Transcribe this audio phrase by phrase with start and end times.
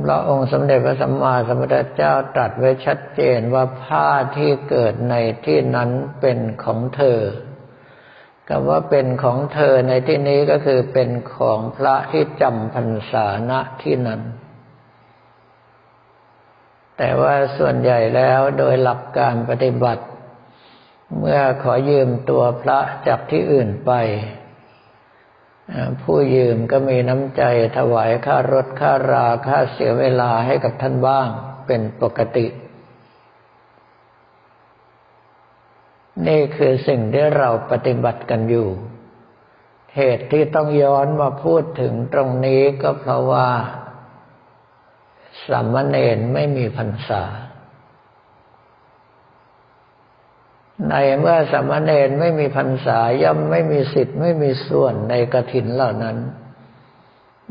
[0.05, 5.15] พระองค์สมเด็จพระสัมมาสัมพุทธเจ้าตรัสไว้ชัดเจนว่าผ้าที่เกิดใน
[5.45, 5.91] ที่นั้น
[6.21, 7.21] เป็นของเธอ
[8.49, 13.53] คำว่าเป็นของเธอในที่นี้ก็คือเป็นของพระที่จำพรรษาณ
[13.83, 14.21] ที่นั้น
[16.99, 20.05] แต่ว่าส่วนใหญ่แล้วโดยหลักการปฏิบัติ
[21.19, 23.93] เมื่อขอยืมตัวพระจากที่อื่นไป
[26.03, 27.43] ผู้ยืมก็มีน้ำใจ
[27.77, 31.29] ถวายค่ารถค่าราค่าเสียเวลาให้กับท่านบ้าง
[31.67, 32.47] เป็นปกติ
[36.27, 38.69] นี่คือสิ่งที่เราปฏิบัติกันอยู่
[39.97, 43.49] เหตุที่ต้องย้อนมาพูดถึงตรงนี้ก็เพราะว่า
[45.49, 47.23] สามเณรไม่มีพรรษา
[50.89, 56.17] ในเมื่อสมณเณรไม่มีพรรษาย่อมไม่มีสิทธิ์ไม่มีส่วนในกฐินเหล่านั้น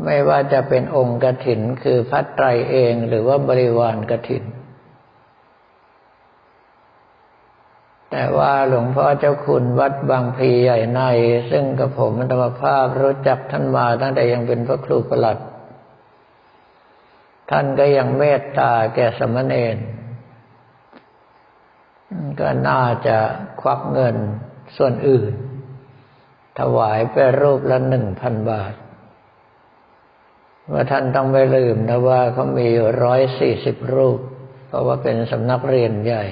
[0.03, 4.43] ไม่ว่าจะเป็นองค์กฐินคือพระไตรเองหรือว่าบริวารกฐิน
[8.15, 11.01] แต่ว่าหลวงพ่อเจ้าคุณวัดบางพีใหญ่ใน
[11.51, 15.37] ซึ่งกับผมธรรมภาพรู้จักท่านมาตั้งแต่ยังเป็นพระครูประหลัด
[17.51, 19.77] ท่านก็ยังเมตตาแก่สมณเณร
[22.39, 23.17] ก็น่าจะ
[23.61, 24.15] ควักเงิน
[24.77, 25.33] ส่วนอื่น
[26.59, 28.73] ถวายไปรูปละหนึ่งพันบาท
[30.71, 32.67] ว่าท่านต้องไม่ลืมนะว่าเขามี
[33.03, 34.19] ร้อยสี่สิบรูป
[34.67, 36.25] เพราะว่าเป็นสำนักเรียนใหญ่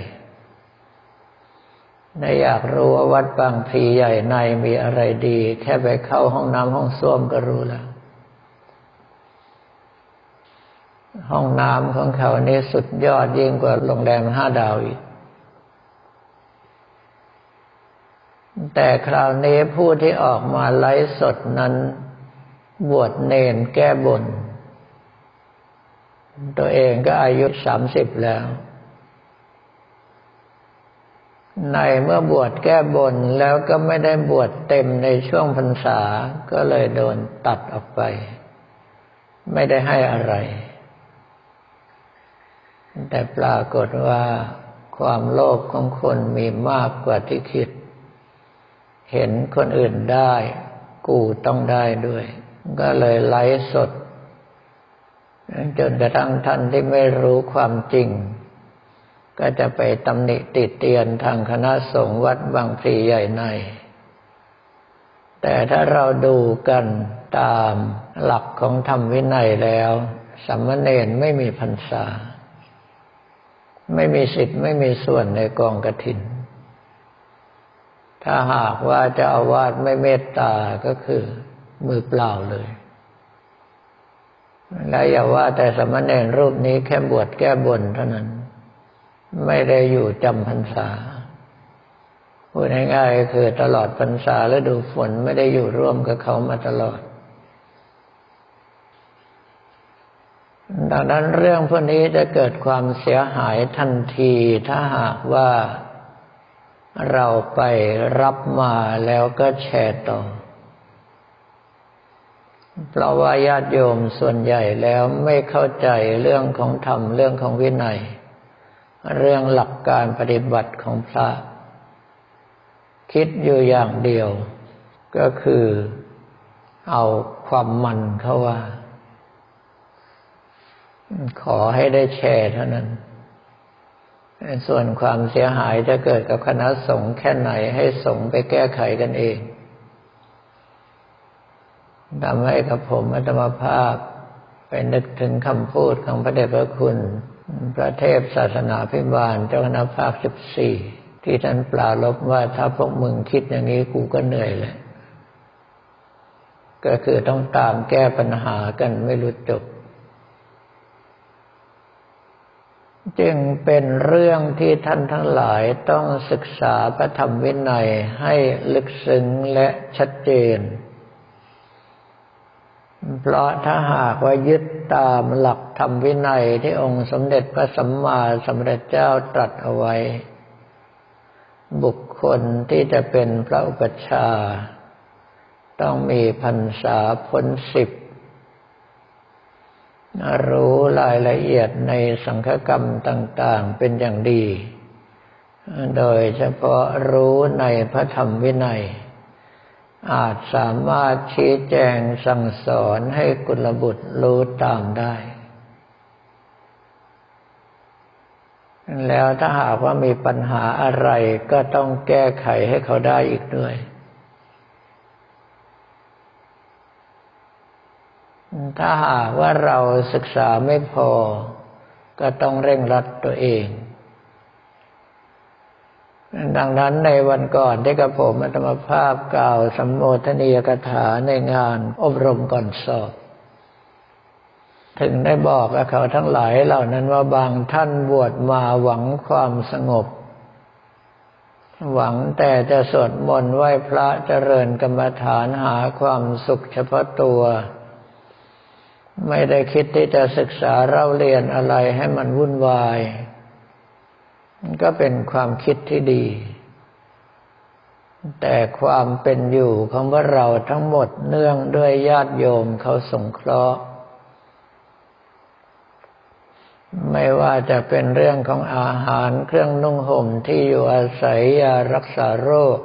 [2.20, 7.86] ในอยากรู้ว่าวัดบางพีใหญ่ในมีอะไรดี แค่ไปเข้าห้องน้ำห้องส้วมก็รู้แล้ว
[11.32, 15.00] ห้องน้ำของเขานี่สุดยอดยิ่งกว่าโรงแรมห้าดาวอีก
[18.76, 21.74] แต่คราวนี้ผู้ที่ออกมาไลฟ์สดนั้น
[22.90, 24.24] บวชเนนแก้บน
[26.60, 28.44] ตัวเองก็อายุสามสิบแล้ว
[31.74, 36.00] ในเมื่อบวชแก้บนแล้วก็ไม่ได้บวชเต็มในช่วงพรรษา
[36.52, 38.02] ก็เลยโดนตัดออกไป
[39.54, 40.34] ไม่ได้ให้อะไร
[43.10, 44.24] แต่ปรากฏว่า
[44.98, 47.70] ความโลภของคนมีมากกว่าที่คิด
[49.12, 50.34] เห็นคนอื่นได้
[51.08, 52.26] กูต้องได้ด้วย
[52.80, 53.90] ก็เลยไลฟ์สด
[55.80, 58.08] จนกระทั่งท่านที่ไม่รู้ความจริง
[59.42, 63.44] ก็จะไปตำหนิติเตียนทางคณะสงฆ์วัดบางพลีใหญ่ใน
[65.42, 66.38] แต่ถ้าเราดู
[66.70, 66.86] กัน
[67.40, 67.74] ตาม
[68.24, 69.92] หลักของธรรมวินัยแล้ว
[70.46, 72.06] สัมมเนรไม่มีพรรษา
[73.96, 76.20] ไม่มีสิทธิ์ไม่มีส่วนในกองกระถิน
[78.24, 80.54] ถ้าหากว่าจะอาวาสไม่เมตตา
[80.86, 81.24] ก็คือ
[81.88, 82.70] มือเปล่าเลย
[84.90, 88.28] และอย่าว่าแต่สมณเณรรูปนี้แค่บวชแก้บนเท่านั้น
[89.46, 90.90] ไม่ได้อยู่จำพรรษา
[92.52, 97.00] พูดง่ายๆคือตลอดพรรษาและดูฝนไม่ได้อยู่ร่วมกับเขามาตลอด
[100.92, 104.34] ดังนั้นเรื่องพวกนี้จะเกิดความเสียหายทันที
[104.68, 105.50] ถ้าหากว่า
[107.12, 107.62] เราไป
[108.20, 110.22] รับมาแล้วก็แชร์ต่อ
[112.90, 115.90] เพราะว่าญาติโยมส่วนใหญ่แล้วไม่เข้าใจ
[116.22, 118.00] เรื่องของธรรมเรื่องของวินัย
[119.18, 121.30] เรื่องหลักการปฏิบัติของพระ
[123.12, 124.30] คิดอยู่อย่างเดียว
[125.18, 125.66] ก็คือ
[126.92, 127.04] เอา
[127.48, 128.60] ความมันเขาว่า
[131.42, 132.88] ขอให้ได้แชร์เท่านั้น
[134.68, 139.38] ส่วนความเสียหายจะเกิดกับคณะสงฆ์แค่ไหนให้สงฆ์ไปแก้ไขกันเอง
[142.24, 143.96] ทำให้กับผมอัตมาภาพ
[144.70, 146.98] ไปนึกถึงคำพูดของพระเดชพระคุณ
[147.76, 150.76] พระเทพศาสนาพิบาลเจ้าคณะภาคสิบสี่
[151.24, 154.76] ที่ท่านปลาลบว่าถ้าพวกมึงคิดอย่างนี้กูก็เหนื่อยเลย
[156.86, 159.64] ก็คือต้องตามแก้ปัญหากันไม่รู้จบ
[163.20, 167.88] จึงเป็นเรื่องที่ท่านทั้งหลายต้องศึกษาพระธรรมวินัย
[168.22, 168.36] ให้
[168.74, 169.68] ลึกซึ้งและ
[169.98, 170.60] ชัดเจน
[173.22, 174.64] เพราะถ้าหากว่ายึด
[174.96, 179.96] ตามหลักธรรมวินัยที่องค์สมเด็จพระสัมมาสัมพุทธเจ้าตรัสเอาไว้
[181.84, 184.28] บุคคลที่จะเป็นพระอุปชา
[185.82, 187.90] ต้องมีพรรษาพ้นสิบ
[190.50, 191.94] รู้รายละเอียดใน
[192.26, 194.44] สังฆกรรมต่างๆเป็นอย่างดี
[195.98, 198.84] โดยเฉพาะรู้ในพระธรรมวินัย
[200.10, 205.14] อาจสามารถชี้แจงสั่งสอนให้กุลบุตรรู้ตามได้
[209.08, 211.10] แล้วถ้าหากว่ามีปัญหาอะไร
[211.52, 213.76] ก็ต้องแก้ไขให้เขาได้อีกด้วย
[218.80, 219.78] ถ้าหากว่าเรา
[220.14, 221.10] ศึกษาไม่พอ
[222.20, 223.66] ก็ต้องเร่งรัดตัวเอง
[226.58, 233.12] ดังนั้นในวันก่อนที่กระผมอัตมภาพกล่าวสัมโมทนียกถาในงานอบรมก่อนสอบ
[235.02, 240.08] ถึงได้บอกกับเขาทั้งหลายเหล่านั้นว่าบางท่านบวชมาหวังความสงบ
[241.94, 247.42] หวังแต่จะสวดมนต์ไหว้พระเจริญกรรมฐานหาความสุขเฉพาะตัว
[249.28, 253.00] ไม่ได้คิดที่จะศึกษาเล่าเรียนอะไรให้มันวุ่นวาย
[254.82, 256.26] ก็เป็นความคิดที่ดี
[258.42, 263.80] แต่ความเป็นอยู่ของพวกเราทั้งหมดเนื่องด้วยญาติโยมเขาสงเคราะห์
[267.12, 272.80] ไม่ว่าจะเป็นเรื่องของอาหารเครื่องนุ่งห่มที่อยู่อาศัยยารักษาโรค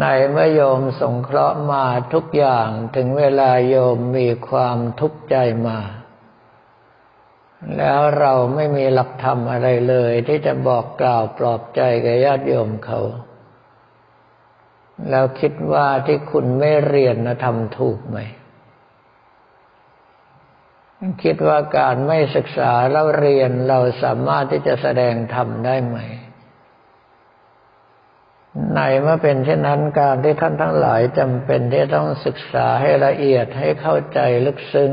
[0.00, 5.78] ในเมื่อโยมสงเคราะห์มาทุกอย่างถึงเวลาโยมมีความทุกข์ใจมา
[7.76, 13.00] แล้วเราไม่มีหลักธรรมอะไรเลย ที่จะบอกกล่าวปลอบใจแก่ญาติโยมเขา
[15.10, 18.18] แล้วคิดว่าที่คุณไม่เรียนนะทำถูกไหม
[21.22, 25.98] คิดว่าการไม่ศึกษาเราเรียนเราสามารถที่จะแสดงธรรมได้ไหม
[28.74, 34.92] ในเมื่อเป็นเช่นนั้นการที่ท่านทั้งหลายจำเป็นที่ต้องศึกษาให้ละเอียดให้เข้าใจลึกซึ้ง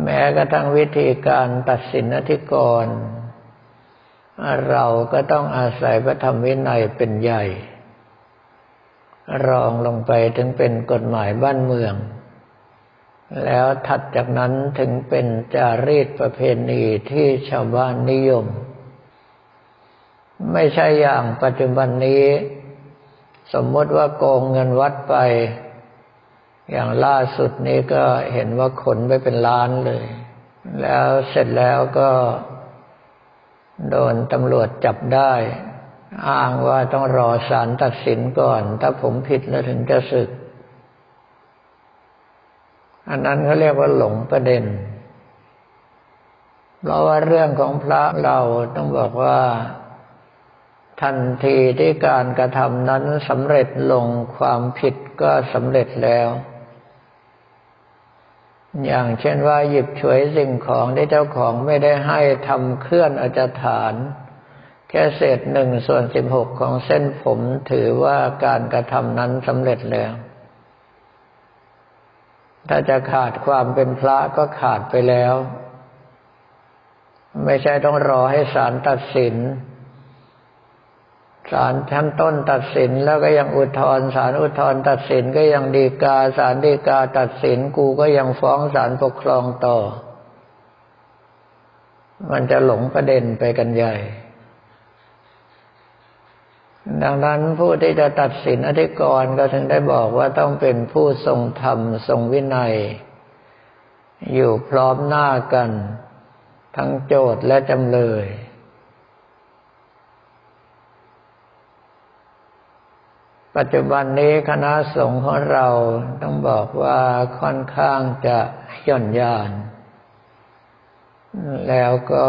[0.00, 2.86] แม้กระทั่งวิธีการตัดสินอธิกร
[4.68, 7.44] เราก็ต้องอาศัยพระธรรมวินัยเป็นใหญ่
[9.46, 11.94] รองลงไปถึงเป็นกฎหมายบ้านเมือง
[13.44, 18.46] แล้วถัดจากนั้นถึงเป็นจารีตประเพณีที่ชาวบ้านนิยม
[20.52, 22.24] ไม่ใช่อย่างปัจจุบันนี้
[23.52, 25.14] สมมติว่าโกงเงินวัดไป
[26.70, 30.04] อย่างล่าสุดนี้ก็เห็นว่าขนไปเป็นล้านเลย
[30.82, 32.10] แล้วเสร็จแล้วก็
[33.90, 35.32] โดนตำรวจจับได้
[36.28, 40.28] อ้างว่าต้องรอศาลตัดสินก่อน ถ้าผมผิดแล้วถึงจะสึก
[43.08, 44.64] อันนั้นเขาเรียกว่าหลงประเด็น
[46.82, 48.38] เพราะว่าเรื่องของพระเรา
[48.76, 49.38] ต้องบอกว่า
[51.02, 56.28] ทันทีที่การกระทำนั้นสำเร็จลงความผิดก็สำเร็จแล้ว
[58.86, 63.94] อย่างเช่นว่าหยิบฉวยสิ่งของที่เจ้าของไม่ได้ให้ทำเคลื่อนอาจฐาน
[64.88, 67.38] แค่เศษหนึ่งส่วนสิบหกของเส้นผม
[67.70, 70.12] ถือว่าการกระทำนั้นสำเร็จแล้ว
[72.68, 75.34] ถ้าจะขาดความเป็นพระก็ขาดไปแล้ว
[77.44, 79.36] ไม่ใช่ต้องรอให้ศาลตัดสิน
[81.52, 89.78] ศาลชั้นต้นตัดสินแล้วก็ยังอุทธรณ์ศาลอุทธรตัดสินก็ยังดีกาศาลดีกาตัดสินกูก็ยังฟ้องศาลปกครองต่อ
[92.30, 93.94] มันจะหลงประเด็นไปกันใหญ่
[97.02, 101.78] ดังนั้นผู้ที่จะตัดสินอธิกรณ์ก็ถึงได้บอกว่าต้องเป็นผู้ทรงธรรม
[102.08, 102.74] ทรงวินัย
[104.34, 105.70] อยู่พร้อมหน้ากัน
[106.76, 108.24] ทั้งโจทย์และจำเลย
[113.56, 115.68] ปัจจุบันนี้คณะสงฆ์ของเรา
[116.22, 117.00] ต้องบอกว่า
[117.40, 118.38] ค่อนข้างจะ
[118.88, 119.50] ย่อนยาน
[121.68, 122.26] แล้วก็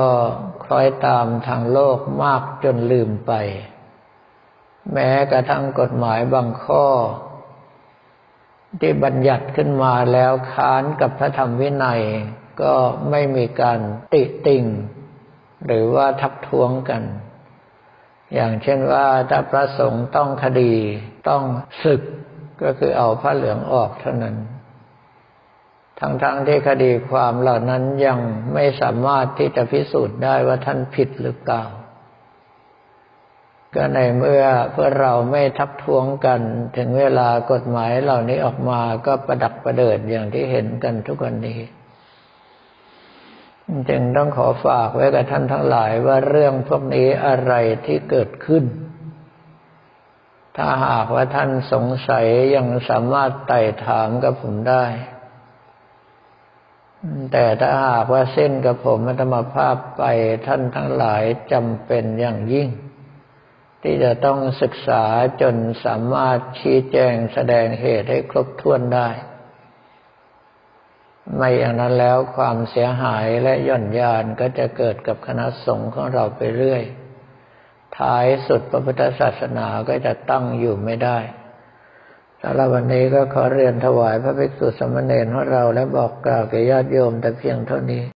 [0.63, 3.33] คล้อยตามทางโลกมากจนลืมไป
[4.93, 6.87] แม้กระทั่งกฎหมายบางข้อ
[8.79, 12.01] ที่บัญญัติขึ้นมาแล้วค้านกับพระธรรมวินัย
[12.61, 12.73] ก็
[13.09, 13.79] ไม่มีการ
[14.13, 14.63] ติติง
[15.65, 17.03] หรือว่าทักท้วงกัน
[18.33, 20.73] อย่างเช่นว่าถ้าพระสงฆ์ต้องคดี
[21.29, 21.43] ต้อง
[21.83, 22.01] ศึก
[22.63, 24.35] ก็คือเอาผ้าเหลืองออกเท่านั้น
[25.99, 28.19] ทั้งๆทที่คดีความเหล่านั้นยัง
[28.53, 31.63] ไม่สามารถที่จะพิสูจน์ได้ว่าท่านผิดหรือเปล่า
[33.75, 36.41] ก็ในเมื่อเพื่อเราไม่ทักท้วงกัน
[36.77, 41.59] ถึงเวลากฎหมายเหล่านี้ออกมาก็ประดักประเดิดอย่างที่เห็นกันทุกวันนี้
[43.89, 47.53] จึงต้องขอฝากไว้กับท่านทั้งหลายว่าเรื่องพวกนี้อะไร
[47.85, 48.63] ที่เกิดขึ้น
[50.57, 54.85] ถ้าหากว่าท่านสงสัยยังสามารถไต่ถามกับผมได้
[57.31, 60.03] แต่ถ้าหากว่าเส้นกับผมมัตมภาพไป
[60.47, 62.69] ท่านทั้งหลายจำเป็นอย่างยิ่ง
[63.81, 65.03] ที่จะต้องศึกษา
[65.41, 69.09] จนสามารถชี้แจงแสดงเหตุให้ครบถ้วนได้
[71.35, 76.83] ไม่อย่างนั้นแล้วความเสียหายและย่อนยานก็จะเกิดกับคณะสงฆ์ของเราไปเรื่อย
[77.97, 81.17] ท้ายสุดพระพุทธศาสนาก็จะตั้งอยู่ไม่ได้
[82.41, 88.03] สำหรับวันนี้ก็ขอเรียนถวายพระภิกษุสมณเณรของเราและบอกกล่าวแก่ญาติโยมแต่เพียงเท่านี้